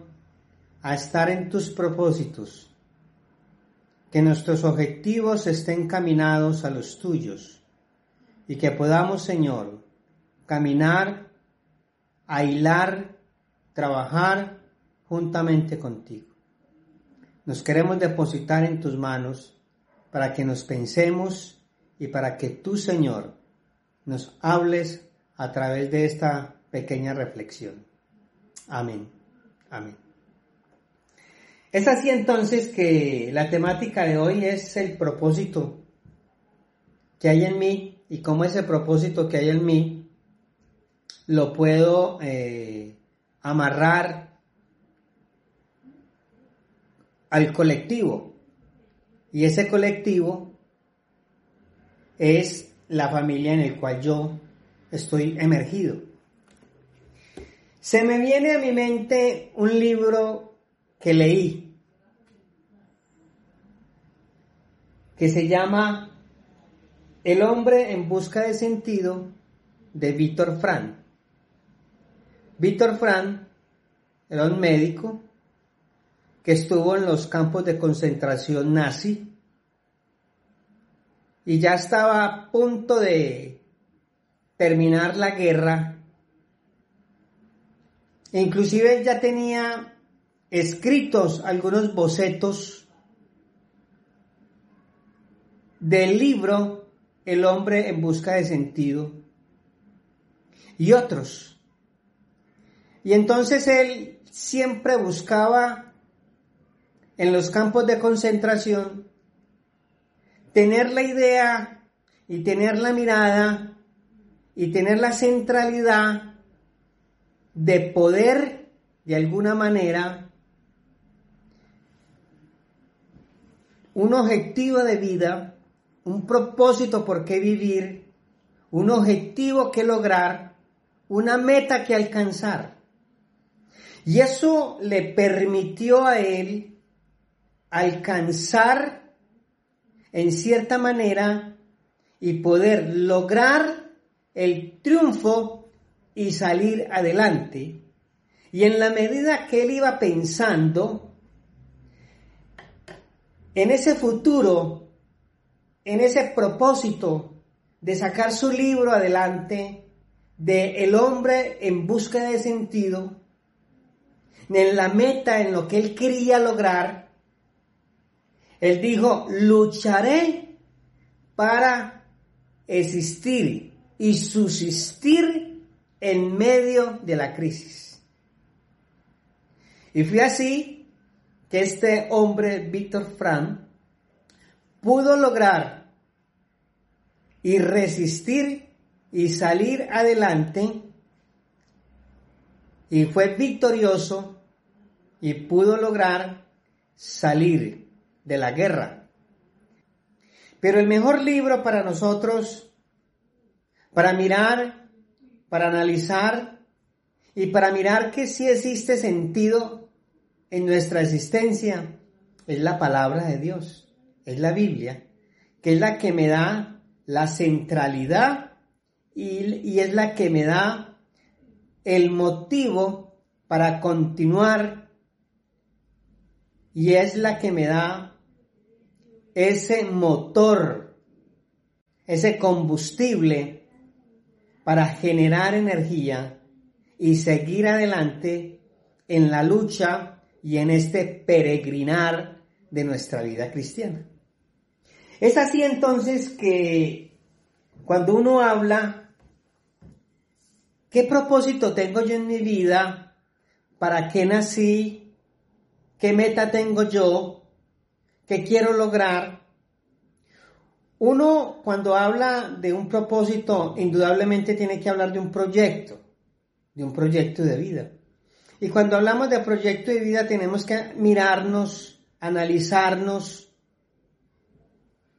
a 0.83 0.95
estar 0.95 1.31
en 1.31 1.49
tus 1.49 1.71
propósitos, 1.71 2.71
que 4.11 4.23
nuestros 4.23 4.65
objetivos 4.65 5.47
estén 5.47 5.87
caminados 5.87 6.65
a 6.65 6.71
los 6.71 6.99
tuyos 6.99 7.63
y 8.49 8.57
que 8.57 8.73
podamos, 8.73 9.23
Señor, 9.23 9.85
caminar, 10.47 11.29
hilar, 12.29 13.17
trabajar 13.73 14.61
juntamente 15.09 15.79
contigo. 15.79 16.35
Nos 17.45 17.63
queremos 17.63 17.99
depositar 17.99 18.65
en 18.65 18.81
tus 18.81 18.97
manos 18.97 19.60
para 20.11 20.33
que 20.33 20.45
nos 20.45 20.65
pensemos 20.65 21.62
y 21.99 22.09
para 22.09 22.37
que 22.37 22.51
tú, 22.51 22.77
Señor, 22.77 23.35
nos 24.05 24.37
hables 24.41 25.07
a 25.37 25.53
través 25.53 25.91
de 25.91 26.05
esta 26.05 26.57
pequeña 26.71 27.15
reflexión. 27.15 27.85
Amén. 28.69 29.09
Amén. 29.71 29.97
Es 31.73 31.87
así 31.87 32.11
entonces 32.11 32.69
que 32.69 33.31
la 33.33 33.49
temática 33.49 34.05
de 34.05 34.19
hoy 34.19 34.45
es 34.45 34.77
el 34.77 34.97
propósito 34.97 35.79
que 37.19 37.29
hay 37.29 37.45
en 37.45 37.59
mí 37.59 38.03
y 38.09 38.23
cómo 38.23 38.45
ese 38.45 38.65
propósito 38.65 39.29
que 39.29 39.37
hay 39.37 39.51
en 39.51 39.65
mí 39.65 40.11
lo 41.27 41.53
puedo 41.53 42.19
eh, 42.23 42.97
amarrar 43.43 44.37
al 47.29 47.53
colectivo. 47.53 48.30
Y 49.32 49.44
ese 49.44 49.69
colectivo 49.69 50.53
es 52.19 52.73
la 52.88 53.09
familia 53.09 53.55
en 53.55 53.61
el 53.61 53.77
cual 53.77 54.00
yo 54.00 54.38
estoy 54.91 55.37
emergido. 55.38 55.97
Se 57.81 58.03
me 58.03 58.19
viene 58.19 58.53
a 58.53 58.59
mi 58.59 58.73
mente 58.73 59.53
un 59.55 59.79
libro 59.79 60.59
que 60.99 61.15
leí, 61.15 61.75
que 65.17 65.29
se 65.29 65.49
llama 65.49 66.11
El 67.25 67.43
hombre 67.43 67.93
en 67.93 68.09
busca 68.09 68.43
de 68.43 68.55
sentido 68.55 69.29
de 69.94 70.12
Víctor 70.12 70.59
Fran. 70.61 71.05
Víctor 72.59 72.99
Fran 72.99 73.49
era 74.29 74.44
un 74.44 74.61
médico 74.61 75.23
que 76.43 76.53
estuvo 76.53 76.97
en 76.97 77.07
los 77.07 77.27
campos 77.27 77.65
de 77.65 77.79
concentración 77.79 78.75
nazi 78.75 79.31
y 81.45 81.59
ya 81.59 81.75
estaba 81.75 82.25
a 82.25 82.51
punto 82.51 83.01
de 83.01 83.61
terminar 84.57 85.17
la 85.17 85.31
guerra. 85.31 85.99
Inclusive 88.33 89.03
ya 89.03 89.21
tenía 89.21 89.95
escritos 90.51 91.41
algunos 91.45 91.95
bocetos 91.95 92.87
del 95.81 96.19
libro 96.19 96.89
El 97.25 97.45
hombre 97.45 97.89
en 97.89 98.01
busca 98.01 98.35
de 98.35 98.45
sentido 98.45 99.13
y 100.79 100.93
otros. 100.93 101.59
Y 103.03 103.15
entonces 103.15 103.67
él 103.67 104.21
siempre 104.31 104.97
buscaba 104.97 105.90
en 107.20 107.34
los 107.34 107.50
campos 107.50 107.87
de 107.87 107.99
concentración 107.99 109.06
tener 110.55 110.90
la 110.90 111.02
idea 111.02 111.82
y 112.26 112.43
tener 112.44 112.78
la 112.78 112.94
mirada 112.94 113.76
y 114.55 114.72
tener 114.72 114.99
la 114.99 115.12
centralidad 115.12 116.37
de 117.52 117.81
poder 117.81 118.70
de 119.05 119.17
alguna 119.17 119.55
manera 119.55 120.31
un 123.93 124.14
objetivo 124.14 124.78
de 124.78 124.96
vida, 124.96 125.58
un 126.05 126.26
propósito 126.26 127.05
por 127.05 127.26
qué 127.26 127.38
vivir, 127.38 128.14
un 128.70 128.88
objetivo 128.88 129.70
que 129.70 129.84
lograr, 129.84 130.55
una 131.08 131.37
meta 131.37 131.84
que 131.84 131.94
alcanzar. 131.94 132.78
Y 134.06 134.20
eso 134.20 134.78
le 134.81 135.02
permitió 135.02 136.06
a 136.06 136.19
él 136.19 136.69
alcanzar 137.70 139.14
en 140.12 140.32
cierta 140.32 140.78
manera 140.78 141.56
y 142.19 142.34
poder 142.34 142.96
lograr 142.96 143.90
el 144.34 144.81
triunfo 144.82 145.70
y 146.14 146.32
salir 146.32 146.88
adelante. 146.90 147.82
Y 148.52 148.64
en 148.64 148.78
la 148.78 148.90
medida 148.90 149.46
que 149.46 149.62
él 149.62 149.70
iba 149.70 149.99
pensando, 149.99 151.14
en 153.55 153.70
ese 153.70 153.94
futuro, 153.94 154.88
en 155.84 156.00
ese 156.00 156.32
propósito 156.34 157.43
de 157.81 157.94
sacar 157.94 158.32
su 158.32 158.50
libro 158.50 158.93
adelante, 158.93 159.87
de 160.37 160.84
El 160.84 160.94
hombre 160.94 161.58
en 161.61 161.87
busca 161.87 162.31
de 162.31 162.38
sentido, 162.38 163.20
en 164.49 164.75
la 164.75 164.88
meta, 164.88 165.40
en 165.40 165.52
lo 165.52 165.69
que 165.69 165.78
él 165.78 165.94
quería 165.94 166.38
lograr, 166.38 167.10
él 168.61 168.81
dijo, 168.81 169.27
lucharé 169.31 170.57
para 171.35 172.05
existir 172.67 173.73
y 173.99 174.15
subsistir 174.15 175.67
en 176.01 176.37
medio 176.37 177.01
de 177.03 177.17
la 177.17 177.35
crisis. 177.35 178.03
Y 179.93 180.05
fue 180.05 180.21
así 180.21 180.87
que 181.49 181.61
este 181.61 182.09
hombre, 182.11 182.61
Víctor 182.61 183.07
Fran, 183.17 183.69
pudo 184.81 185.17
lograr 185.17 185.91
y 187.43 187.59
resistir 187.59 188.69
y 189.11 189.31
salir 189.31 189.89
adelante 189.91 190.83
y 192.91 193.05
fue 193.06 193.35
victorioso 193.35 194.43
y 195.21 195.35
pudo 195.35 195.77
lograr 195.77 196.47
salir 196.95 197.80
de 198.31 198.38
la 198.38 198.53
guerra. 198.53 199.11
Pero 200.61 200.79
el 200.79 200.87
mejor 200.87 201.21
libro 201.21 201.65
para 201.65 201.82
nosotros, 201.82 202.73
para 203.93 204.12
mirar, 204.12 204.88
para 205.49 205.67
analizar 205.67 206.61
y 207.35 207.47
para 207.47 207.73
mirar 207.73 208.12
que 208.12 208.29
sí 208.29 208.47
existe 208.49 208.97
sentido 208.97 209.91
en 210.49 210.65
nuestra 210.65 211.00
existencia 211.00 211.99
es 212.47 212.61
la 212.61 212.79
palabra 212.79 213.25
de 213.25 213.38
Dios, 213.38 213.93
es 214.25 214.38
la 214.38 214.53
Biblia, 214.53 215.09
que 215.61 215.73
es 215.73 215.81
la 215.81 215.99
que 215.99 216.12
me 216.12 216.29
da 216.29 216.81
la 217.06 217.27
centralidad 217.27 218.53
y, 219.12 219.81
es 219.81 219.93
la 219.93 220.15
que 220.15 220.31
me 220.31 220.44
da 220.44 221.00
el 221.82 222.11
motivo 222.11 223.19
para 223.49 223.81
continuar 223.81 224.88
y 226.73 226.94
es 226.94 227.17
la 227.17 227.38
que 227.38 227.50
me 227.50 227.67
da 227.67 228.10
ese 229.35 229.85
motor, 229.85 230.96
ese 232.06 232.39
combustible 232.39 233.69
para 234.65 234.87
generar 234.87 235.55
energía 235.55 236.41
y 236.99 237.17
seguir 237.17 237.67
adelante 237.67 238.60
en 239.08 239.31
la 239.31 239.43
lucha 239.43 240.22
y 240.43 240.58
en 240.58 240.70
este 240.70 241.05
peregrinar 241.05 242.43
de 242.70 242.84
nuestra 242.84 243.22
vida 243.22 243.51
cristiana. 243.51 244.06
Es 245.20 245.37
así 245.37 245.63
entonces 245.63 246.31
que 246.31 247.19
cuando 247.84 248.15
uno 248.15 248.41
habla, 248.41 249.10
¿qué 250.89 251.05
propósito 251.05 251.75
tengo 251.75 252.01
yo 252.03 252.15
en 252.15 252.27
mi 252.27 252.39
vida? 252.39 253.17
¿Para 253.79 254.08
qué 254.08 254.25
nací? 254.25 255.15
¿Qué 255.99 256.13
meta 256.13 256.51
tengo 256.51 256.89
yo? 256.89 257.40
¿Qué 258.31 258.44
quiero 258.44 258.72
lograr? 258.75 259.41
Uno 261.01 261.60
cuando 261.65 261.96
habla 261.96 262.49
de 262.60 262.72
un 262.72 262.89
propósito, 262.89 263.75
indudablemente 263.77 264.55
tiene 264.55 264.79
que 264.79 264.89
hablar 264.89 265.13
de 265.13 265.19
un 265.19 265.32
proyecto, 265.32 265.99
de 266.72 266.84
un 266.84 266.93
proyecto 266.93 267.43
de 267.43 267.56
vida. 267.56 267.91
Y 268.60 268.69
cuando 268.69 268.94
hablamos 268.94 269.31
de 269.31 269.41
proyecto 269.41 269.91
de 269.91 269.99
vida 269.99 270.29
tenemos 270.29 270.65
que 270.65 270.93
mirarnos, 270.94 272.06
analizarnos, 272.20 273.53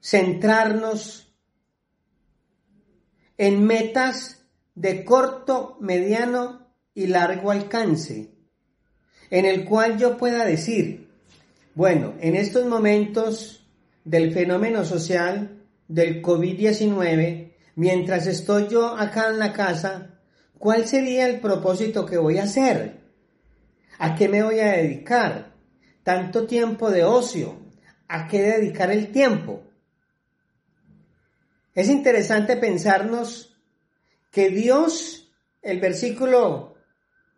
centrarnos 0.02 1.36
en 3.38 3.66
metas 3.66 4.46
de 4.74 5.04
corto, 5.04 5.76
mediano 5.82 6.74
y 6.94 7.08
largo 7.08 7.52
alcance, 7.52 8.32
en 9.30 9.44
el 9.44 9.66
cual 9.66 9.98
yo 9.98 10.18
pueda 10.18 10.46
decir, 10.46 11.11
bueno, 11.74 12.16
en 12.20 12.36
estos 12.36 12.66
momentos 12.66 13.66
del 14.04 14.34
fenómeno 14.34 14.84
social 14.84 15.62
del 15.88 16.22
COVID-19, 16.22 17.54
mientras 17.76 18.28
estoy 18.28 18.68
yo 18.68 18.96
acá 18.98 19.30
en 19.30 19.40
la 19.40 19.54
casa, 19.54 20.20
¿cuál 20.58 20.88
sería 20.88 21.28
el 21.28 21.40
propósito 21.40 22.06
que 22.06 22.18
voy 22.18 22.38
a 22.38 22.44
hacer? 22.44 23.02
¿A 24.00 24.16
qué 24.16 24.28
me 24.28 24.44
voy 24.44 24.60
a 24.60 24.74
dedicar? 24.74 25.54
Tanto 26.04 26.46
tiempo 26.46 26.90
de 26.90 27.04
ocio. 27.04 27.60
¿A 28.08 28.28
qué 28.28 28.42
dedicar 28.42 28.92
el 28.92 29.12
tiempo? 29.12 29.64
Es 31.74 31.88
interesante 31.88 32.58
pensarnos 32.58 33.56
que 34.32 34.50
Dios, 34.50 35.32
el 35.62 35.80
versículo 35.80 36.76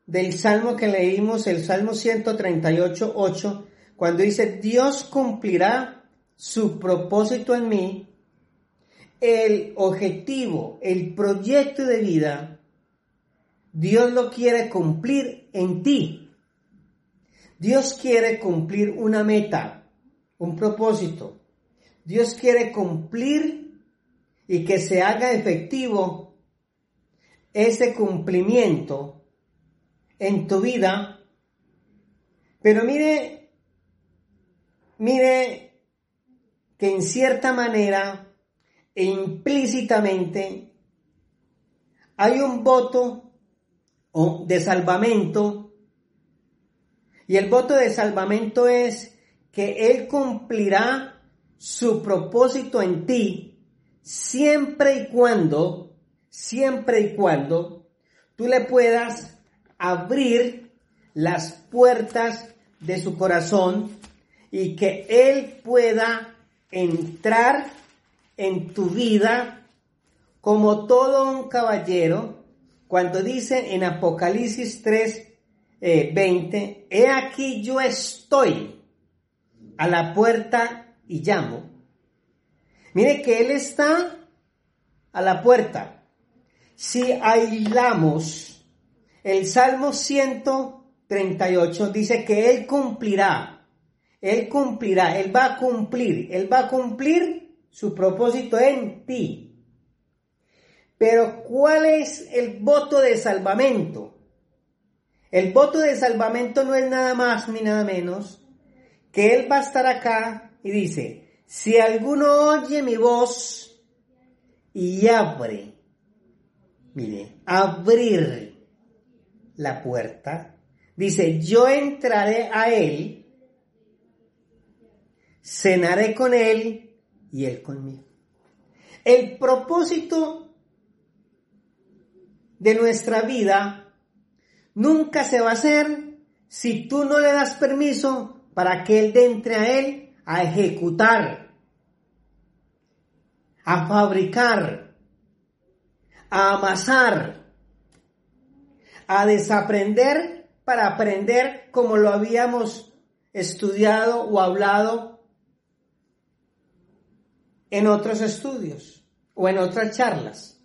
del 0.08 0.34
Salmo 0.34 0.76
que 0.76 0.88
leímos, 0.88 1.46
el 1.48 1.64
Salmo 1.64 1.94
138, 1.94 3.14
8, 3.16 3.68
cuando 4.04 4.24
dice, 4.24 4.60
Dios 4.62 5.06
cumplirá 5.06 6.04
su 6.36 6.78
propósito 6.78 7.56
en 7.56 7.70
mí, 7.70 8.10
el 9.22 9.72
objetivo, 9.78 10.78
el 10.82 11.16
proyecto 11.16 11.86
de 11.86 12.00
vida 12.02 12.54
Dios 13.74 14.12
lo 14.12 14.30
quiere 14.30 14.70
cumplir 14.70 15.50
en 15.52 15.82
ti. 15.82 16.30
Dios 17.58 17.98
quiere 18.00 18.40
cumplir 18.40 18.92
una 18.92 19.24
meta, 19.24 19.90
un 20.38 20.56
propósito. 20.56 21.42
Dios 22.06 22.36
quiere 22.36 22.72
cumplir 22.72 23.82
y 24.48 24.64
que 24.64 24.78
se 24.78 25.02
haga 25.02 25.32
efectivo 25.32 26.36
ese 27.52 27.96
cumplimiento 27.96 29.26
en 30.20 30.48
tu 30.48 30.62
vida. 30.62 31.26
Pero 32.62 32.84
mire, 32.84 33.43
mire 34.98 35.80
que 36.78 36.90
en 36.90 37.02
cierta 37.02 37.54
manera 37.54 38.34
e 38.96 39.06
implícitamente 39.06 40.72
hay 42.18 42.42
un 42.42 42.64
voto 42.64 43.32
de 44.46 44.60
salvamento. 44.60 45.74
Y 47.28 47.38
el 47.38 47.50
voto 47.50 47.76
de 47.76 47.90
salvamento 47.90 48.68
es 48.68 49.18
que 49.52 49.92
Él 49.92 50.08
cumplirá 50.08 51.22
su 51.58 52.04
propósito 52.04 52.82
en 52.82 53.06
ti 53.06 53.54
siempre 54.02 54.98
y 54.98 55.08
cuando, 55.08 55.96
siempre 56.30 57.00
y 57.00 57.16
cuando 57.16 57.88
tú 58.36 58.48
le 58.48 58.62
puedas 58.62 59.40
abrir 59.78 60.74
las 61.14 61.54
puertas 61.72 62.54
de 62.80 63.00
su 63.00 63.18
corazón 63.18 63.92
y 64.56 64.76
que 64.76 65.08
Él 65.10 65.60
pueda 65.64 66.36
entrar 66.70 67.72
en 68.38 68.72
tu 68.72 68.86
vida 68.92 69.68
como 70.42 70.86
todo 70.86 71.32
un 71.32 71.50
caballero 71.50 72.46
cuando 72.88 73.24
dice 73.24 73.74
en 73.74 73.84
Apocalipsis 73.84 74.84
3, 74.84 75.28
20, 75.82 76.58
eh, 76.58 76.86
he 76.92 77.10
aquí 77.10 77.64
yo 77.64 77.82
estoy 77.82 78.80
a 79.76 79.88
la 79.88 80.14
puerta 80.14 80.94
y 81.08 81.24
llamo. 81.24 81.72
Mire 82.94 83.24
que 83.24 83.42
Él 83.42 83.50
está 83.50 84.20
a 85.12 85.22
la 85.24 85.42
puerta. 85.42 86.04
Si 86.76 87.12
aislamos 87.12 88.64
el 89.24 89.48
Salmo 89.48 89.94
138, 89.94 91.90
dice 91.90 92.24
que 92.24 92.52
Él 92.52 92.68
cumplirá, 92.68 93.63
Él 94.24 94.48
cumplirá, 94.48 95.20
Él 95.20 95.36
va 95.36 95.44
a 95.44 95.58
cumplir, 95.58 96.30
Él 96.32 96.52
va 96.52 96.60
a 96.60 96.68
cumplir 96.70 97.58
su 97.70 97.94
propósito 97.94 98.58
en 98.58 99.06
ti. 99.06 99.54
Pero 100.98 101.44
¿cuál 101.44 101.86
es 101.86 102.30
el 102.32 102.60
voto 102.62 103.02
de 103.02 103.18
salvamento? 103.18 104.18
El 105.30 105.52
voto 105.52 105.80
de 105.80 105.98
salvamento 105.98 106.64
no 106.64 106.74
es 106.74 106.90
nada 106.90 107.14
más 107.16 107.50
ni 107.50 107.60
nada 107.60 107.84
menos 107.84 108.42
que 109.12 109.36
Él 109.36 109.52
va 109.52 109.58
a 109.58 109.64
estar 109.64 109.86
acá 109.86 110.54
y 110.64 110.72
dice, 110.72 111.44
si 111.46 111.78
alguno 111.78 112.32
oye 112.32 112.82
mi 112.82 112.96
voz 112.96 113.84
y 114.74 115.06
abre, 115.10 115.74
mire, 116.94 117.42
abrir 117.46 118.66
la 119.58 119.84
puerta, 119.84 120.56
dice, 120.96 121.42
yo 121.42 121.68
entraré 121.68 122.50
a 122.54 122.74
Él, 122.74 123.23
cenaré 125.44 126.16
con 126.16 126.34
Él 126.34 126.96
y 127.32 127.46
Él 127.46 127.62
conmigo. 127.62 128.04
El 129.04 129.38
propósito 129.38 130.56
de 132.58 132.76
nuestra 132.76 133.24
vida 133.24 133.94
nunca 134.74 135.26
se 135.26 135.42
va 135.42 135.50
a 135.50 135.54
hacer 135.54 136.18
si 136.48 136.88
tú 136.88 137.04
no 137.04 137.20
le 137.20 137.34
das 137.34 137.56
permiso 137.56 138.42
para 138.54 138.84
que 138.84 139.00
Él 139.00 139.18
entre 139.18 139.56
a 139.56 139.80
Él 139.80 140.16
a 140.26 140.44
ejecutar, 140.44 141.52
a 143.66 143.88
fabricar, 143.88 144.96
a 146.30 146.54
amasar, 146.54 147.44
a 149.08 149.26
desaprender 149.26 150.50
para 150.64 150.88
aprender 150.88 151.70
como 151.72 151.98
lo 151.98 152.10
habíamos 152.10 152.94
estudiado 153.34 154.24
o 154.24 154.40
hablado 154.40 155.13
en 157.74 157.88
otros 157.88 158.22
estudios 158.22 159.04
o 159.34 159.50
en 159.50 159.58
otras 159.58 159.98
charlas. 159.98 160.64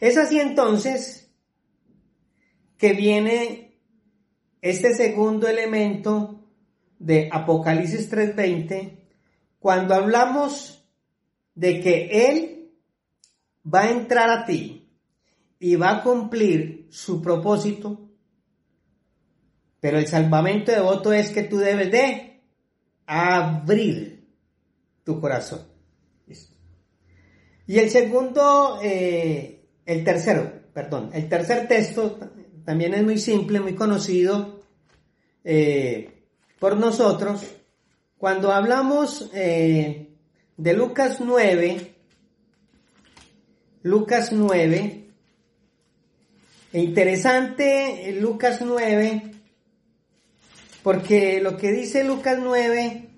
Es 0.00 0.16
así 0.16 0.40
entonces 0.40 1.30
que 2.78 2.94
viene 2.94 3.78
este 4.60 4.92
segundo 4.92 5.46
elemento 5.46 6.50
de 6.98 7.28
Apocalipsis 7.30 8.10
3:20, 8.10 9.06
cuando 9.60 9.94
hablamos 9.94 10.84
de 11.54 11.80
que 11.80 12.08
Él 12.28 12.72
va 13.64 13.82
a 13.82 13.90
entrar 13.90 14.30
a 14.30 14.46
ti 14.46 14.90
y 15.60 15.76
va 15.76 15.90
a 15.90 16.02
cumplir 16.02 16.88
su 16.90 17.22
propósito, 17.22 18.10
pero 19.78 19.96
el 19.96 20.08
salvamento 20.08 20.72
de 20.72 20.80
voto 20.80 21.12
es 21.12 21.30
que 21.30 21.44
tú 21.44 21.58
debes 21.58 21.92
de 21.92 22.35
abrir 23.06 24.26
tu 25.04 25.20
corazón. 25.20 25.62
Y 27.68 27.78
el 27.78 27.90
segundo 27.90 28.78
eh, 28.82 29.56
el 29.84 30.04
tercero, 30.04 30.52
perdón, 30.72 31.10
el 31.14 31.28
tercer 31.28 31.66
texto 31.68 32.18
también 32.64 32.94
es 32.94 33.02
muy 33.02 33.18
simple, 33.18 33.60
muy 33.60 33.74
conocido 33.74 34.60
eh, 35.44 36.22
por 36.58 36.76
nosotros. 36.76 37.42
Cuando 38.18 38.52
hablamos 38.52 39.30
eh, 39.34 40.08
de 40.56 40.72
Lucas 40.74 41.20
9, 41.20 41.94
Lucas 43.82 44.32
9, 44.32 45.08
e 46.72 46.80
interesante 46.80 48.16
Lucas 48.20 48.60
9, 48.60 49.35
porque 50.86 51.40
lo 51.40 51.56
que 51.56 51.72
dice 51.72 52.04
Lucas 52.04 52.38
9 52.40 53.08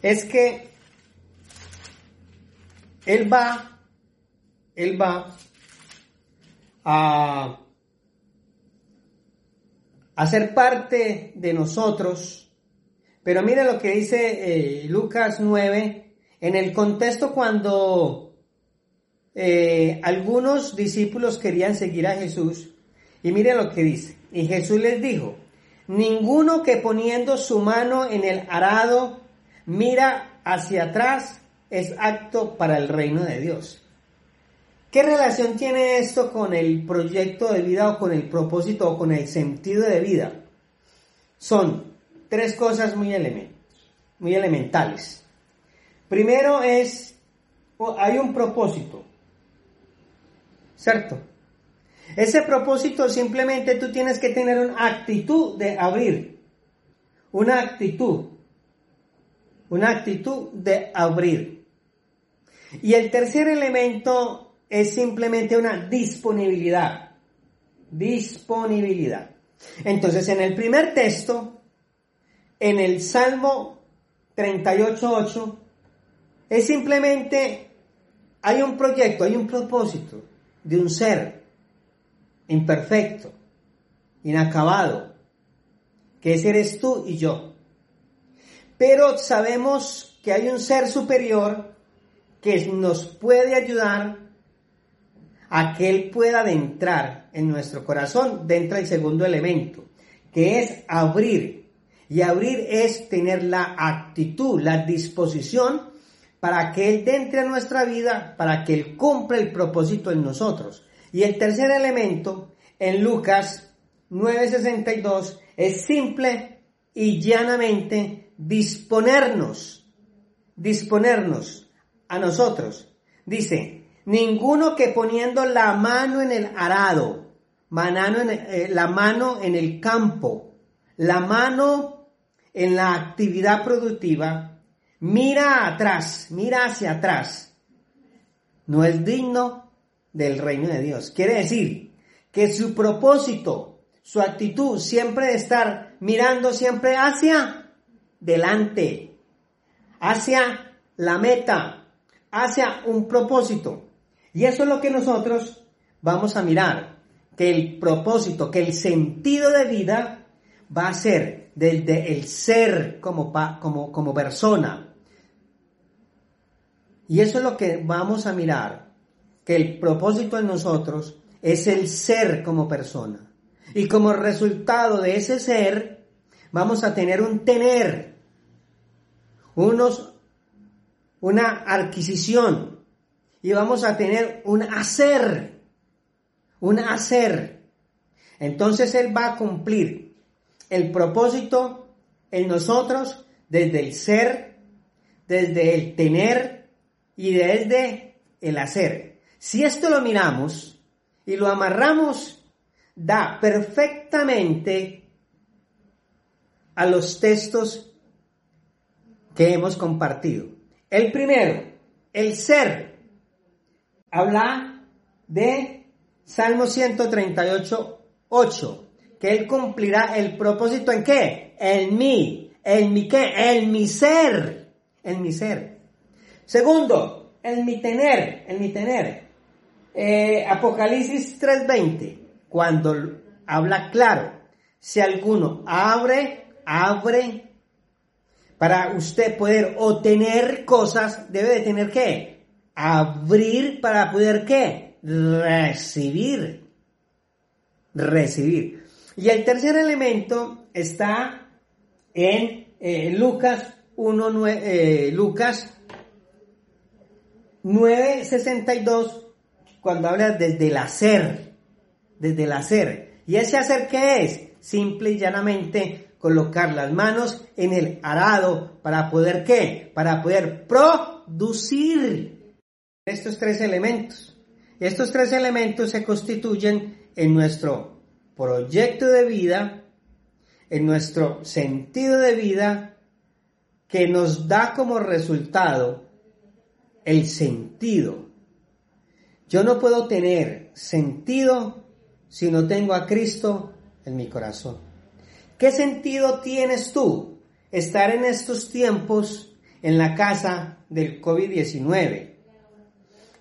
es 0.00 0.24
que 0.26 0.68
Él 3.04 3.32
va 3.32 3.80
él 4.76 5.00
va 5.00 5.36
a, 6.84 7.58
ser 10.30 10.54
parte 10.54 11.32
de 11.34 11.52
nosotros. 11.52 12.48
Pero 13.24 13.42
mire 13.42 13.64
lo 13.64 13.80
que 13.80 13.90
dice 13.90 14.84
eh, 14.84 14.84
Lucas 14.88 15.40
9, 15.40 16.14
en 16.40 16.54
el 16.54 16.72
contexto 16.72 17.34
cuando 17.34 18.36
eh, 19.34 20.00
algunos 20.04 20.76
discípulos 20.76 21.38
querían 21.38 21.74
seguir 21.74 22.06
a 22.06 22.14
Jesús. 22.14 22.68
Y 23.24 23.32
mire 23.32 23.52
lo 23.56 23.68
que 23.68 23.82
dice. 23.82 24.16
Y 24.30 24.46
Jesús 24.46 24.78
les 24.78 25.02
dijo, 25.02 25.45
ninguno 25.88 26.62
que 26.62 26.76
poniendo 26.76 27.36
su 27.36 27.60
mano 27.60 28.08
en 28.10 28.24
el 28.24 28.46
arado 28.48 29.20
mira 29.66 30.40
hacia 30.44 30.84
atrás 30.84 31.40
es 31.70 31.94
acto 31.98 32.56
para 32.56 32.78
el 32.78 32.88
reino 32.88 33.24
de 33.24 33.40
Dios. 33.40 33.82
¿Qué 34.90 35.02
relación 35.02 35.56
tiene 35.56 35.98
esto 35.98 36.32
con 36.32 36.54
el 36.54 36.86
proyecto 36.86 37.52
de 37.52 37.62
vida 37.62 37.90
o 37.90 37.98
con 37.98 38.12
el 38.12 38.28
propósito 38.28 38.90
o 38.90 38.98
con 38.98 39.12
el 39.12 39.28
sentido 39.28 39.86
de 39.86 40.00
vida? 40.00 40.32
Son 41.38 41.92
tres 42.28 42.54
cosas 42.54 42.96
muy, 42.96 43.14
muy 44.18 44.34
elementales. 44.34 45.24
Primero 46.08 46.62
es, 46.62 47.16
hay 47.98 48.18
un 48.18 48.32
propósito, 48.32 49.04
¿cierto? 50.76 51.18
Ese 52.14 52.42
propósito 52.42 53.08
simplemente 53.08 53.74
tú 53.76 53.90
tienes 53.90 54.18
que 54.18 54.30
tener 54.30 54.58
una 54.58 54.86
actitud 54.86 55.58
de 55.58 55.78
abrir, 55.78 56.38
una 57.32 57.60
actitud, 57.60 58.26
una 59.68 59.90
actitud 59.90 60.52
de 60.52 60.90
abrir. 60.94 61.64
Y 62.82 62.94
el 62.94 63.10
tercer 63.10 63.48
elemento 63.48 64.54
es 64.68 64.94
simplemente 64.94 65.56
una 65.56 65.88
disponibilidad. 65.88 67.10
Disponibilidad. 67.90 69.30
Entonces, 69.84 70.28
en 70.28 70.40
el 70.40 70.54
primer 70.54 70.94
texto, 70.94 71.60
en 72.58 72.78
el 72.78 73.00
Salmo 73.00 73.78
38.8, 74.36 75.56
es 76.50 76.66
simplemente, 76.66 77.70
hay 78.42 78.62
un 78.62 78.76
proyecto, 78.76 79.24
hay 79.24 79.34
un 79.34 79.46
propósito 79.46 80.22
de 80.62 80.78
un 80.78 80.90
ser 80.90 81.35
imperfecto, 82.48 83.32
inacabado, 84.22 85.14
que 86.20 86.34
ese 86.34 86.50
eres 86.50 86.80
tú 86.80 87.04
y 87.06 87.16
yo. 87.16 87.54
Pero 88.78 89.18
sabemos 89.18 90.18
que 90.22 90.32
hay 90.32 90.48
un 90.48 90.60
ser 90.60 90.88
superior 90.88 91.74
que 92.40 92.66
nos 92.66 93.06
puede 93.06 93.54
ayudar 93.54 94.18
a 95.48 95.74
que 95.76 95.88
Él 95.88 96.10
pueda 96.10 96.40
adentrar 96.40 97.30
en 97.32 97.48
nuestro 97.48 97.84
corazón, 97.84 98.46
dentro 98.46 98.76
del 98.76 98.86
segundo 98.86 99.24
elemento, 99.24 99.84
que 100.32 100.60
es 100.60 100.84
abrir. 100.88 101.66
Y 102.08 102.22
abrir 102.22 102.66
es 102.68 103.08
tener 103.08 103.42
la 103.42 103.74
actitud, 103.76 104.60
la 104.60 104.84
disposición 104.84 105.90
para 106.40 106.72
que 106.72 106.88
Él 106.88 107.08
entre 107.08 107.40
a 107.40 107.44
nuestra 107.44 107.84
vida, 107.84 108.34
para 108.36 108.64
que 108.64 108.74
Él 108.74 108.96
cumpla 108.96 109.38
el 109.38 109.50
propósito 109.50 110.12
en 110.12 110.22
nosotros. 110.22 110.85
Y 111.12 111.22
el 111.22 111.38
tercer 111.38 111.70
elemento, 111.70 112.54
en 112.78 113.02
Lucas 113.02 113.74
9:62, 114.10 115.38
es 115.56 115.86
simple 115.86 116.60
y 116.94 117.20
llanamente 117.20 118.32
disponernos, 118.36 119.90
disponernos 120.54 121.70
a 122.08 122.18
nosotros. 122.18 122.92
Dice, 123.24 123.84
ninguno 124.04 124.76
que 124.76 124.88
poniendo 124.88 125.44
la 125.44 125.74
mano 125.74 126.22
en 126.22 126.32
el 126.32 126.50
arado, 126.56 127.26
en 127.70 128.30
eh, 128.30 128.68
la 128.70 128.86
mano 128.86 129.42
en 129.42 129.54
el 129.54 129.80
campo, 129.80 130.54
la 130.96 131.20
mano 131.20 132.08
en 132.54 132.76
la 132.76 132.94
actividad 132.94 133.64
productiva, 133.64 134.62
mira 135.00 135.66
atrás, 135.66 136.28
mira 136.30 136.64
hacia 136.64 136.92
atrás, 136.92 137.54
no 138.66 138.84
es 138.84 139.04
digno 139.04 139.65
del 140.16 140.38
reino 140.38 140.68
de 140.68 140.82
Dios. 140.82 141.10
Quiere 141.10 141.34
decir 141.34 141.92
que 142.32 142.52
su 142.52 142.74
propósito, 142.74 143.80
su 144.02 144.20
actitud 144.20 144.78
siempre 144.78 145.26
de 145.26 145.34
estar 145.34 145.96
mirando 146.00 146.52
siempre 146.52 146.96
hacia 146.96 147.72
delante, 148.20 149.18
hacia 150.00 150.72
la 150.96 151.18
meta, 151.18 151.86
hacia 152.30 152.82
un 152.86 153.06
propósito. 153.06 153.84
Y 154.32 154.44
eso 154.44 154.62
es 154.62 154.68
lo 154.68 154.80
que 154.80 154.90
nosotros 154.90 155.64
vamos 156.00 156.36
a 156.36 156.42
mirar, 156.42 156.96
que 157.36 157.50
el 157.50 157.78
propósito, 157.78 158.50
que 158.50 158.62
el 158.62 158.72
sentido 158.72 159.50
de 159.50 159.64
vida 159.64 160.26
va 160.76 160.88
a 160.88 160.94
ser 160.94 161.50
desde 161.54 162.12
el 162.12 162.26
ser 162.26 163.00
como, 163.00 163.32
como, 163.60 163.92
como 163.92 164.14
persona, 164.14 164.86
y 167.08 167.20
eso 167.20 167.38
es 167.38 167.44
lo 167.44 167.56
que 167.56 167.82
vamos 167.84 168.26
a 168.26 168.32
mirar, 168.32 168.85
que 169.46 169.54
el 169.54 169.78
propósito 169.78 170.38
en 170.38 170.48
nosotros 170.48 171.18
es 171.40 171.68
el 171.68 171.86
ser 171.86 172.42
como 172.42 172.66
persona. 172.66 173.30
Y 173.74 173.86
como 173.86 174.12
resultado 174.12 175.00
de 175.00 175.16
ese 175.16 175.38
ser, 175.38 176.04
vamos 176.50 176.82
a 176.82 176.94
tener 176.94 177.22
un 177.22 177.44
tener, 177.44 178.16
unos, 179.54 180.14
una 181.20 181.62
adquisición, 181.64 182.80
y 183.40 183.52
vamos 183.52 183.84
a 183.84 183.96
tener 183.96 184.42
un 184.44 184.62
hacer, 184.62 185.62
un 186.58 186.80
hacer. 186.80 187.62
Entonces 188.40 188.94
Él 188.96 189.16
va 189.16 189.34
a 189.34 189.36
cumplir 189.36 190.16
el 190.68 190.90
propósito 190.90 191.94
en 192.32 192.48
nosotros 192.48 193.24
desde 193.48 193.78
el 193.78 193.94
ser, 193.94 194.58
desde 195.28 195.76
el 195.76 195.94
tener, 195.94 196.68
y 197.14 197.34
desde 197.34 198.16
el 198.40 198.58
hacer. 198.58 199.15
Si 199.46 199.62
esto 199.62 199.88
lo 199.88 200.00
miramos 200.00 200.76
y 201.24 201.36
lo 201.36 201.46
amarramos, 201.46 202.44
da 202.96 203.38
perfectamente 203.40 205.04
a 206.74 206.84
los 206.84 207.20
textos 207.20 207.94
que 209.36 209.54
hemos 209.54 209.76
compartido. 209.76 210.48
El 210.90 211.12
primero, 211.12 211.62
el 212.12 212.34
ser, 212.34 212.96
habla 214.10 214.84
de 215.28 215.92
Salmo 216.24 216.66
138, 216.66 218.02
8, 218.28 218.88
que 219.20 219.30
Él 219.30 219.46
cumplirá 219.46 220.16
el 220.16 220.36
propósito 220.36 220.90
en 220.90 221.04
qué? 221.04 221.54
En 221.60 221.96
mí, 221.96 222.50
en 222.64 222.92
mi 222.92 223.06
qué, 223.06 223.32
en 223.36 223.70
mi 223.70 223.86
ser, 223.86 224.72
en 225.04 225.22
mi 225.22 225.30
ser. 225.30 225.78
Segundo, 226.46 227.36
en 227.44 227.64
mi 227.64 227.80
tener, 227.80 228.44
en 228.48 228.60
mi 228.60 228.70
tener. 228.70 229.25
Eh, 229.98 230.44
Apocalipsis 230.46 231.38
3:20, 231.38 232.18
cuando 232.50 233.22
habla 233.46 233.90
claro, 233.90 234.30
si 234.78 235.00
alguno 235.00 235.64
abre, 235.66 236.48
abre, 236.66 237.44
para 238.58 238.92
usted 238.94 239.38
poder 239.38 239.74
obtener 239.78 240.66
cosas, 240.66 241.32
debe 241.32 241.48
de 241.48 241.60
tener 241.60 241.90
que 241.90 242.44
abrir 242.74 243.80
para 243.80 244.12
poder 244.12 244.44
qué? 244.44 244.96
Recibir. 245.02 246.68
Recibir. 247.94 248.84
Y 249.16 249.30
el 249.30 249.46
tercer 249.46 249.76
elemento 249.76 250.66
está 250.74 251.48
en 252.12 252.66
eh, 252.80 253.14
Lucas 253.16 253.78
1, 253.96 254.46
eh, 254.46 255.10
Lucas 255.10 255.72
962 257.62 259.25
cuando 259.86 260.08
habla 260.08 260.32
desde 260.32 260.66
el 260.66 260.76
hacer, 260.78 261.52
desde 262.18 262.42
el 262.42 262.50
hacer. 262.50 263.20
¿Y 263.24 263.36
ese 263.36 263.56
hacer 263.56 263.86
qué 263.86 264.24
es? 264.24 264.40
Simple 264.58 265.12
y 265.12 265.18
llanamente 265.18 266.08
colocar 266.18 266.74
las 266.74 266.92
manos 266.92 267.46
en 267.56 267.72
el 267.72 268.00
arado 268.02 268.80
para 268.82 269.08
poder 269.12 269.44
qué? 269.44 269.92
Para 269.94 270.24
poder 270.24 270.66
producir 270.66 272.56
estos 273.04 273.38
tres 273.38 273.60
elementos. 273.60 274.36
Estos 274.80 275.12
tres 275.12 275.30
elementos 275.30 275.92
se 275.92 276.02
constituyen 276.02 277.10
en 277.14 277.32
nuestro 277.32 278.00
proyecto 278.34 279.06
de 279.06 279.24
vida, 279.24 279.84
en 280.68 280.84
nuestro 280.84 281.44
sentido 281.44 282.18
de 282.18 282.34
vida, 282.34 282.96
que 283.86 284.08
nos 284.08 284.48
da 284.48 284.74
como 284.74 284.98
resultado 284.98 286.06
el 287.04 287.28
sentido. 287.28 288.25
Yo 289.48 289.62
no 289.62 289.78
puedo 289.78 290.08
tener 290.08 290.70
sentido 290.74 291.84
si 292.28 292.50
no 292.50 292.66
tengo 292.66 292.94
a 292.94 293.06
Cristo 293.06 293.72
en 294.04 294.16
mi 294.16 294.26
corazón. 294.26 294.78
¿Qué 295.58 295.70
sentido 295.70 296.40
tienes 296.40 296.92
tú 296.92 297.38
estar 297.70 298.10
en 298.10 298.24
estos 298.24 298.70
tiempos 298.70 299.54
en 299.82 299.98
la 299.98 300.14
casa 300.14 300.78
del 300.88 301.20
COVID-19? 301.22 302.34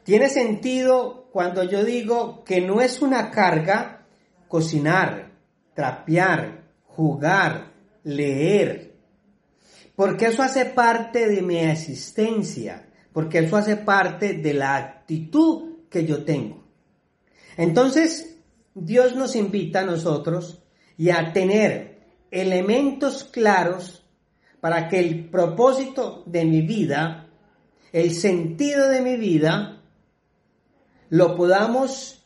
Tiene 0.04 0.30
sentido 0.30 1.30
cuando 1.32 1.64
yo 1.64 1.84
digo 1.84 2.44
que 2.44 2.62
no 2.62 2.82
es 2.82 3.02
una 3.02 3.32
carga 3.32 4.06
cocinar, 4.48 5.32
trapear, 5.74 6.70
jugar, 6.84 7.74
leer, 8.04 8.94
porque 9.96 10.28
eso 10.28 10.44
hace 10.44 10.66
parte 10.66 11.28
de 11.28 11.42
mi 11.42 11.58
existencia 11.58 12.86
porque 13.16 13.40
eso 13.40 13.56
hace 13.56 13.78
parte 13.78 14.34
de 14.34 14.54
la 14.54 14.76
actitud 14.76 15.75
que 15.96 16.06
yo 16.06 16.26
tengo. 16.26 16.62
Entonces, 17.56 18.38
Dios 18.74 19.16
nos 19.16 19.34
invita 19.38 19.80
a 19.80 19.86
nosotros 19.86 20.62
y 20.98 21.10
a 21.10 21.32
tener 21.32 22.02
elementos 22.32 23.24
claros 23.24 24.06
para 24.60 24.90
que 24.90 25.00
el 25.00 25.30
propósito 25.30 26.24
de 26.26 26.44
mi 26.44 26.64
vida, 26.64 27.30
el 27.94 28.12
sentido 28.12 28.90
de 28.90 29.00
mi 29.00 29.16
vida, 29.16 29.82
lo 31.12 31.38
podamos 31.38 32.22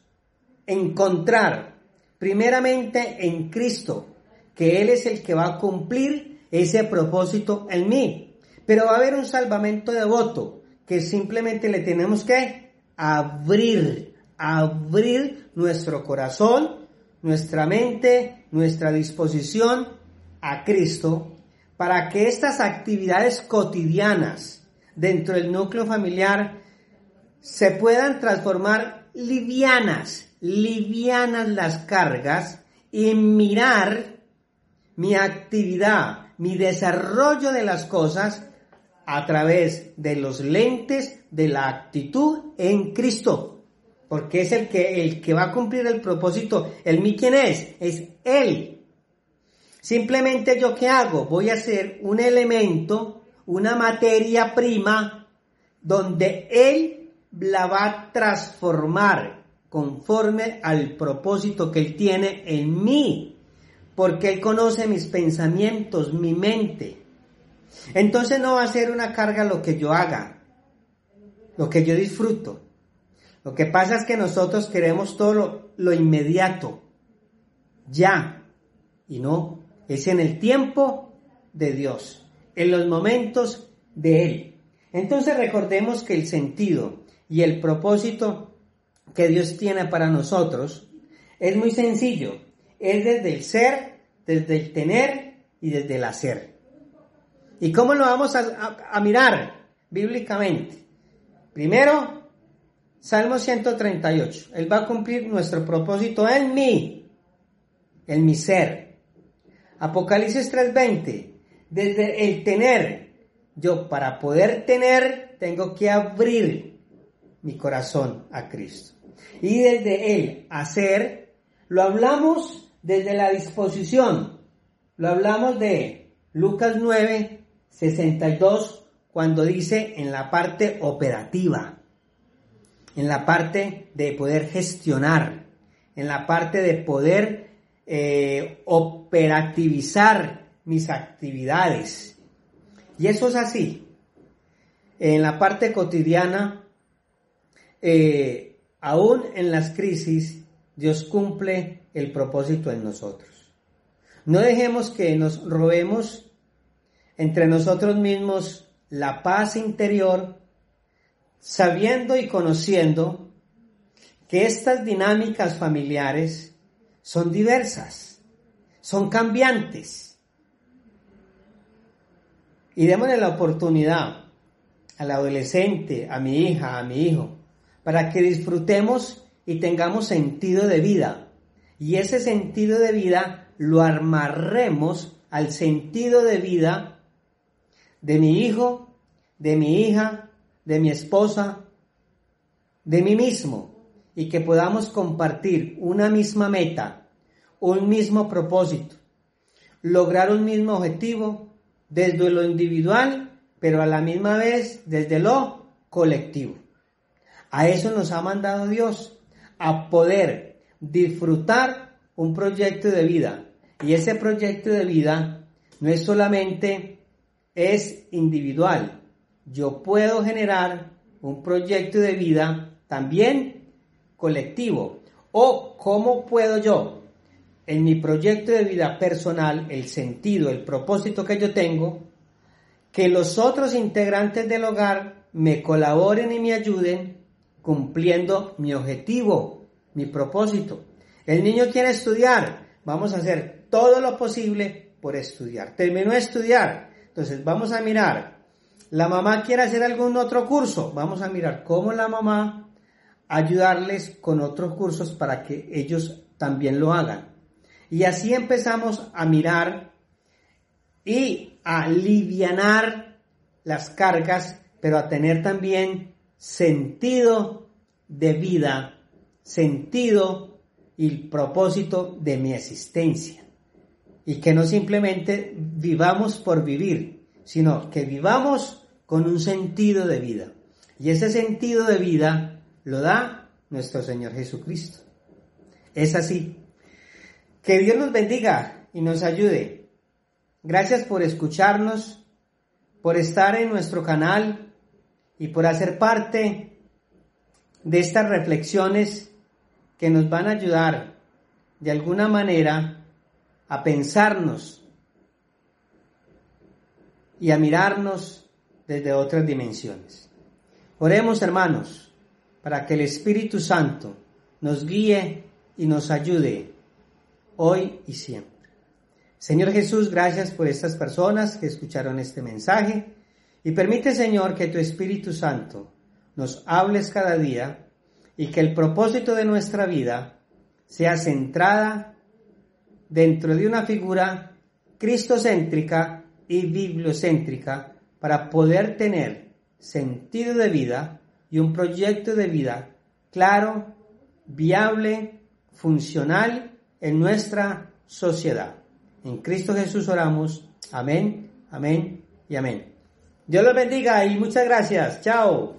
encontrar 0.66 1.76
primeramente 2.18 3.18
en 3.20 3.52
Cristo, 3.52 4.16
que 4.56 4.82
Él 4.82 4.90
es 4.90 5.06
el 5.06 5.22
que 5.22 5.36
va 5.36 5.46
a 5.46 5.58
cumplir 5.60 6.48
ese 6.50 6.86
propósito 6.86 7.68
en 7.70 7.88
mí. 7.88 8.36
Pero 8.66 8.86
va 8.86 8.94
a 8.94 8.98
haber 8.98 9.14
un 9.14 9.28
salvamento 9.28 9.92
devoto, 9.92 10.64
que 10.88 11.02
simplemente 11.02 11.70
le 11.70 11.82
tenemos 11.82 12.24
que 12.24 12.69
abrir, 13.02 14.14
abrir 14.38 15.52
nuestro 15.56 16.04
corazón, 16.04 16.90
nuestra 17.22 17.66
mente, 17.66 18.46
nuestra 18.52 18.92
disposición 18.92 19.88
a 20.42 20.66
Cristo 20.66 21.38
para 21.78 22.10
que 22.10 22.28
estas 22.28 22.60
actividades 22.60 23.40
cotidianas 23.40 24.68
dentro 24.98 25.36
del 25.36 25.50
núcleo 25.50 25.86
familiar 25.86 26.62
se 27.40 27.72
puedan 27.72 28.20
transformar 28.20 29.08
livianas, 29.14 30.28
livianas 30.42 31.48
las 31.48 31.78
cargas 31.86 32.66
y 32.92 33.16
mirar 33.16 34.18
mi 34.98 35.16
actividad, 35.16 36.34
mi 36.38 36.58
desarrollo 36.58 37.54
de 37.54 37.64
las 37.64 37.86
cosas 37.86 38.44
a 39.06 39.26
través 39.26 39.94
de 39.96 40.18
los 40.18 40.42
lentes 40.42 41.19
de 41.32 41.48
la 41.48 41.68
actitud 41.68 42.54
en 42.58 42.94
Cristo. 42.94 43.64
Porque 44.08 44.42
es 44.42 44.52
el 44.52 44.68
que, 44.68 45.04
el 45.04 45.22
que 45.22 45.34
va 45.34 45.44
a 45.44 45.52
cumplir 45.52 45.86
el 45.86 46.02
propósito. 46.02 46.74
¿El 46.84 47.02
mí 47.02 47.16
quién 47.16 47.36
es? 47.36 47.76
Es 47.80 48.04
Él. 48.24 48.80
Simplemente 49.82 50.60
yo 50.60 50.76
qué 50.76 50.88
hago? 50.88 51.26
Voy 51.26 51.50
a 51.50 51.54
hacer 51.54 52.00
un 52.02 52.20
elemento, 52.20 53.22
una 53.46 53.76
materia 53.76 54.54
prima, 54.54 55.28
donde 55.82 56.48
Él 56.52 57.12
la 57.40 57.68
va 57.68 57.86
a 57.86 58.12
transformar 58.12 59.44
conforme 59.70 60.60
al 60.64 60.96
propósito 60.96 61.72
que 61.72 61.80
Él 61.80 61.96
tiene 61.96 62.44
en 62.48 62.84
mí, 62.84 63.38
porque 63.96 64.30
Él 64.30 64.40
conoce 64.42 64.88
mis 64.88 65.06
pensamientos, 65.06 66.14
mi 66.14 66.34
mente. 66.34 67.02
Entonces 67.94 68.40
no 68.40 68.56
va 68.56 68.64
a 68.64 68.68
ser 68.68 68.92
una 68.92 69.14
carga 69.14 69.44
lo 69.44 69.62
que 69.62 69.78
yo 69.78 69.94
haga, 69.94 70.39
lo 71.60 71.70
que 71.70 71.84
yo 71.84 71.94
disfruto. 71.94 72.62
Lo 73.44 73.54
que 73.54 73.66
pasa 73.66 73.98
es 73.98 74.06
que 74.06 74.16
nosotros 74.16 74.68
queremos 74.68 75.18
todo 75.18 75.74
lo, 75.76 75.94
inmediato, 75.94 76.82
ya, 77.86 78.46
y 79.10 79.20
no, 79.20 79.60
es 79.90 80.08
en 80.08 80.22
el 80.22 80.40
tiempo 80.40 81.20
de 81.52 81.74
Dios, 81.74 82.26
en 82.56 82.72
los 82.72 82.88
momentos 82.88 83.70
de 83.94 84.24
Él. 84.24 84.56
Entonces 84.94 85.36
recordemos 85.36 86.04
que 86.04 86.14
el 86.14 86.28
sentido 86.28 87.04
y 87.28 87.42
el 87.42 87.60
propósito 87.60 88.56
que 89.14 89.28
Dios 89.28 89.58
tiene 89.58 89.84
para 89.84 90.08
nosotros 90.08 90.90
es 91.42 91.58
muy 91.58 91.72
sencillo. 91.72 92.38
Es 92.80 93.04
desde 93.04 93.34
el 93.34 93.44
ser, 93.44 94.00
desde 94.26 94.56
el 94.56 94.72
tener 94.72 95.34
y 95.60 95.72
desde 95.72 95.98
el 95.98 96.06
hacer. 96.06 96.56
¿Y 97.60 97.74
cómo 97.74 97.96
lo 97.96 98.06
vamos 98.06 98.34
a, 98.34 99.02
mirar 99.02 99.56
bíblicamente? 99.90 100.89
Primero, 101.54 102.30
Salmo 103.00 103.40
138. 103.40 104.52
Él 104.54 104.72
va 104.72 104.80
a 104.80 104.88
cumplir 104.88 105.28
nuestro 105.28 105.66
propósito 105.66 106.28
en 106.28 106.54
mí, 106.54 107.12
en 108.08 108.26
mi 108.26 108.36
ser. 108.36 109.00
Apocalipsis 109.80 110.52
3:20. 110.52 111.36
Desde 111.70 112.26
el 112.26 112.44
tener, 112.44 113.14
yo 113.56 113.88
para 113.88 114.20
poder 114.20 114.66
tener, 114.66 115.38
tengo 115.40 115.76
que 115.76 115.90
abrir 115.90 116.80
mi 117.42 117.58
corazón 117.58 118.28
a 118.32 118.50
Cristo. 118.50 118.96
Y 119.42 119.60
desde 119.60 120.16
el 120.16 120.48
hacer, 120.50 121.36
lo 121.68 121.84
hablamos 121.84 122.74
desde 122.82 123.14
la 123.14 123.30
disposición. 123.32 124.42
Lo 124.98 125.10
hablamos 125.10 125.60
de 125.60 126.16
Lucas 126.34 126.76
9, 126.80 127.46
62, 127.70 128.79
cuando 129.12 129.44
dice 129.44 129.96
en 129.98 130.12
la 130.12 130.30
parte 130.30 130.78
operativa, 130.82 131.80
en 132.96 133.08
la 133.08 133.26
parte 133.26 133.90
de 133.94 134.12
poder 134.14 134.50
gestionar, 134.50 135.46
en 135.96 136.08
la 136.08 136.28
parte 136.28 136.62
de 136.62 136.76
poder 136.76 137.50
eh, 137.86 138.62
operativizar 138.66 140.48
mis 140.66 140.90
actividades. 140.90 142.18
Y 142.98 143.08
eso 143.08 143.30
es 143.30 143.36
así. 143.36 143.88
En 145.00 145.22
la 145.22 145.40
parte 145.40 145.72
cotidiana, 145.72 146.68
eh, 147.82 148.60
aún 148.82 149.24
en 149.36 149.52
las 149.52 149.72
crisis, 149.72 150.44
Dios 150.76 151.04
cumple 151.06 151.84
el 151.94 152.12
propósito 152.12 152.72
en 152.72 152.84
nosotros. 152.84 153.54
No 154.26 154.40
dejemos 154.40 154.92
que 154.92 155.16
nos 155.16 155.44
robemos 155.44 156.32
entre 157.18 157.48
nosotros 157.48 157.96
mismos 157.96 158.69
la 158.90 159.22
paz 159.24 159.56
interior, 159.56 160.40
sabiendo 161.40 162.18
y 162.18 162.28
conociendo 162.28 163.30
que 164.28 164.46
estas 164.46 164.86
dinámicas 164.86 165.58
familiares 165.58 166.56
son 167.02 167.32
diversas, 167.32 168.22
son 168.82 169.10
cambiantes. 169.10 170.20
Y 172.76 172.86
démosle 172.86 173.18
la 173.18 173.30
oportunidad 173.30 174.26
al 174.98 175.12
adolescente, 175.12 176.08
a 176.10 176.20
mi 176.20 176.48
hija, 176.48 176.78
a 176.78 176.84
mi 176.84 177.08
hijo, 177.08 177.38
para 177.84 178.12
que 178.12 178.22
disfrutemos 178.22 179.26
y 179.46 179.60
tengamos 179.60 180.08
sentido 180.08 180.68
de 180.68 180.80
vida. 180.80 181.32
Y 181.80 181.96
ese 181.96 182.20
sentido 182.20 182.80
de 182.80 182.92
vida 182.92 183.48
lo 183.58 183.82
armarremos 183.82 185.18
al 185.30 185.52
sentido 185.52 186.24
de 186.24 186.38
vida 186.38 186.99
de 188.02 188.20
mi 188.20 188.46
hijo, 188.46 188.96
de 189.38 189.56
mi 189.56 189.82
hija, 189.82 190.30
de 190.66 190.80
mi 190.80 190.90
esposa, 190.90 191.66
de 192.84 193.02
mí 193.02 193.16
mismo, 193.16 193.76
y 194.16 194.30
que 194.30 194.42
podamos 194.42 194.90
compartir 194.90 195.78
una 195.80 196.10
misma 196.10 196.50
meta, 196.50 197.08
un 197.60 197.90
mismo 197.90 198.28
propósito, 198.30 198.96
lograr 199.82 200.32
un 200.32 200.44
mismo 200.46 200.76
objetivo 200.76 201.54
desde 201.90 202.30
lo 202.30 202.44
individual, 202.44 203.40
pero 203.60 203.82
a 203.82 203.86
la 203.86 204.02
misma 204.02 204.38
vez 204.38 204.82
desde 204.86 205.20
lo 205.20 205.66
colectivo. 205.90 206.56
A 207.52 207.68
eso 207.68 207.92
nos 207.92 208.12
ha 208.12 208.22
mandado 208.22 208.68
Dios, 208.68 209.18
a 209.58 209.90
poder 209.90 210.62
disfrutar 210.80 211.98
un 212.16 212.34
proyecto 212.34 212.90
de 212.90 213.04
vida. 213.04 213.46
Y 213.84 213.94
ese 213.94 214.16
proyecto 214.16 214.70
de 214.70 214.86
vida 214.86 215.48
no 215.80 215.90
es 215.90 216.04
solamente 216.04 216.99
es 217.56 218.08
individual. 218.12 219.02
Yo 219.46 219.84
puedo 219.84 220.24
generar 220.24 220.92
un 221.22 221.44
proyecto 221.44 222.00
de 222.00 222.14
vida 222.14 222.78
también 222.88 223.74
colectivo. 224.16 225.00
O 225.32 225.78
cómo 225.78 226.26
puedo 226.26 226.58
yo, 226.58 227.04
en 227.68 227.84
mi 227.84 227.96
proyecto 227.96 228.52
de 228.52 228.64
vida 228.64 228.98
personal, 228.98 229.68
el 229.70 229.86
sentido, 229.86 230.50
el 230.50 230.64
propósito 230.64 231.24
que 231.24 231.38
yo 231.38 231.54
tengo, 231.54 232.10
que 232.92 233.08
los 233.08 233.38
otros 233.38 233.76
integrantes 233.76 234.50
del 234.50 234.64
hogar 234.64 235.28
me 235.34 235.62
colaboren 235.62 236.32
y 236.32 236.40
me 236.40 236.54
ayuden 236.54 237.18
cumpliendo 237.62 238.56
mi 238.58 238.74
objetivo, 238.74 239.68
mi 239.94 240.08
propósito. 240.08 240.84
El 241.26 241.44
niño 241.44 241.66
quiere 241.72 241.92
estudiar, 241.92 242.66
vamos 242.84 243.14
a 243.14 243.18
hacer 243.18 243.68
todo 243.70 244.02
lo 244.02 244.18
posible 244.18 244.94
por 245.00 245.16
estudiar. 245.16 245.76
Terminó 245.76 246.12
de 246.12 246.18
estudiar, 246.18 246.90
entonces 247.10 247.44
vamos 247.44 247.72
a 247.72 247.82
mirar. 247.82 248.40
La 248.92 249.08
mamá 249.08 249.44
quiere 249.44 249.64
hacer 249.64 249.84
algún 249.84 250.18
otro 250.18 250.48
curso, 250.48 250.92
vamos 250.94 251.22
a 251.22 251.30
mirar 251.30 251.64
cómo 251.64 251.92
la 251.92 252.08
mamá 252.08 252.70
ayudarles 253.28 254.18
con 254.22 254.42
otros 254.42 254.74
cursos 254.76 255.12
para 255.12 255.44
que 255.44 255.70
ellos 255.72 256.24
también 256.38 256.80
lo 256.80 256.94
hagan. 256.94 257.36
Y 257.92 258.04
así 258.04 258.34
empezamos 258.34 259.10
a 259.14 259.26
mirar 259.26 259.94
y 261.06 261.60
a 261.64 261.84
alivianar 261.84 263.20
las 263.64 263.90
cargas, 263.92 264.60
pero 264.80 264.98
a 264.98 265.10
tener 265.10 265.44
también 265.44 266.16
sentido 266.38 267.70
de 268.08 268.34
vida, 268.34 269.00
sentido 269.44 270.62
y 270.98 271.30
propósito 271.30 272.18
de 272.20 272.38
mi 272.38 272.54
existencia. 272.54 273.49
Y 274.30 274.36
que 274.42 274.54
no 274.54 274.64
simplemente 274.64 275.56
vivamos 275.58 276.38
por 276.38 276.64
vivir, 276.64 277.26
sino 277.46 277.90
que 277.90 278.06
vivamos 278.06 278.88
con 279.08 279.26
un 279.26 279.40
sentido 279.40 280.06
de 280.06 280.20
vida. 280.20 280.52
Y 281.00 281.10
ese 281.10 281.32
sentido 281.32 281.84
de 281.86 281.98
vida 281.98 282.62
lo 282.84 283.02
da 283.02 283.50
nuestro 283.72 284.04
Señor 284.04 284.34
Jesucristo. 284.34 285.00
Es 285.96 286.14
así. 286.14 286.58
Que 287.64 287.80
Dios 287.80 287.98
nos 287.98 288.12
bendiga 288.12 288.86
y 288.94 289.02
nos 289.02 289.24
ayude. 289.24 289.90
Gracias 290.62 291.06
por 291.06 291.24
escucharnos, 291.24 292.24
por 293.02 293.18
estar 293.18 293.56
en 293.56 293.70
nuestro 293.70 294.04
canal 294.04 294.76
y 295.40 295.48
por 295.48 295.66
hacer 295.66 295.98
parte 295.98 296.78
de 297.84 298.00
estas 298.00 298.30
reflexiones 298.30 299.32
que 299.98 300.12
nos 300.12 300.30
van 300.30 300.48
a 300.48 300.52
ayudar 300.52 301.16
de 301.80 301.90
alguna 301.90 302.28
manera 302.28 302.99
a 303.70 303.84
pensarnos 303.84 304.84
y 307.40 307.52
a 307.52 307.58
mirarnos 307.58 308.50
desde 308.88 309.14
otras 309.14 309.46
dimensiones. 309.46 310.30
Oremos 310.98 311.42
hermanos 311.42 312.12
para 312.62 312.86
que 312.86 312.96
el 312.96 313.02
Espíritu 313.02 313.60
Santo 313.60 314.18
nos 314.62 314.86
guíe 314.86 315.46
y 315.78 315.86
nos 315.86 316.12
ayude 316.12 316.74
hoy 317.56 318.02
y 318.08 318.14
siempre. 318.14 318.70
Señor 319.38 319.72
Jesús, 319.72 320.10
gracias 320.10 320.52
por 320.52 320.68
estas 320.68 320.98
personas 320.98 321.56
que 321.56 321.68
escucharon 321.68 322.20
este 322.20 322.42
mensaje 322.42 323.14
y 323.64 323.72
permite, 323.72 324.14
Señor, 324.14 324.56
que 324.56 324.68
tu 324.68 324.80
Espíritu 324.80 325.32
Santo 325.32 325.94
nos 326.36 326.64
hables 326.66 327.12
cada 327.12 327.38
día 327.38 327.88
y 328.36 328.48
que 328.48 328.60
el 328.60 328.74
propósito 328.74 329.36
de 329.36 329.46
nuestra 329.46 329.86
vida 329.86 330.40
sea 330.88 331.18
centrada 331.18 332.16
dentro 333.10 333.56
de 333.56 333.68
una 333.68 333.86
figura 333.86 334.52
cristocéntrica 334.98 336.24
y 336.48 336.66
bibliocéntrica 336.66 337.94
para 338.20 338.50
poder 338.50 338.98
tener 338.98 339.50
sentido 339.80 340.54
de 340.56 340.70
vida 340.70 341.22
y 341.50 341.60
un 341.60 341.74
proyecto 341.74 342.36
de 342.36 342.48
vida 342.48 342.90
claro, 343.32 343.96
viable, 344.46 345.40
funcional 345.72 346.72
en 347.02 347.20
nuestra 347.20 347.92
sociedad. 348.06 348.76
En 349.24 349.38
Cristo 349.38 349.74
Jesús 349.74 350.08
oramos. 350.08 350.68
Amén, 350.92 351.52
amén 351.72 352.26
y 352.48 352.56
amén. 352.56 352.94
Dios 353.48 353.64
los 353.64 353.76
bendiga 353.76 354.26
y 354.26 354.38
muchas 354.38 354.66
gracias. 354.66 355.22
Chao. 355.22 355.79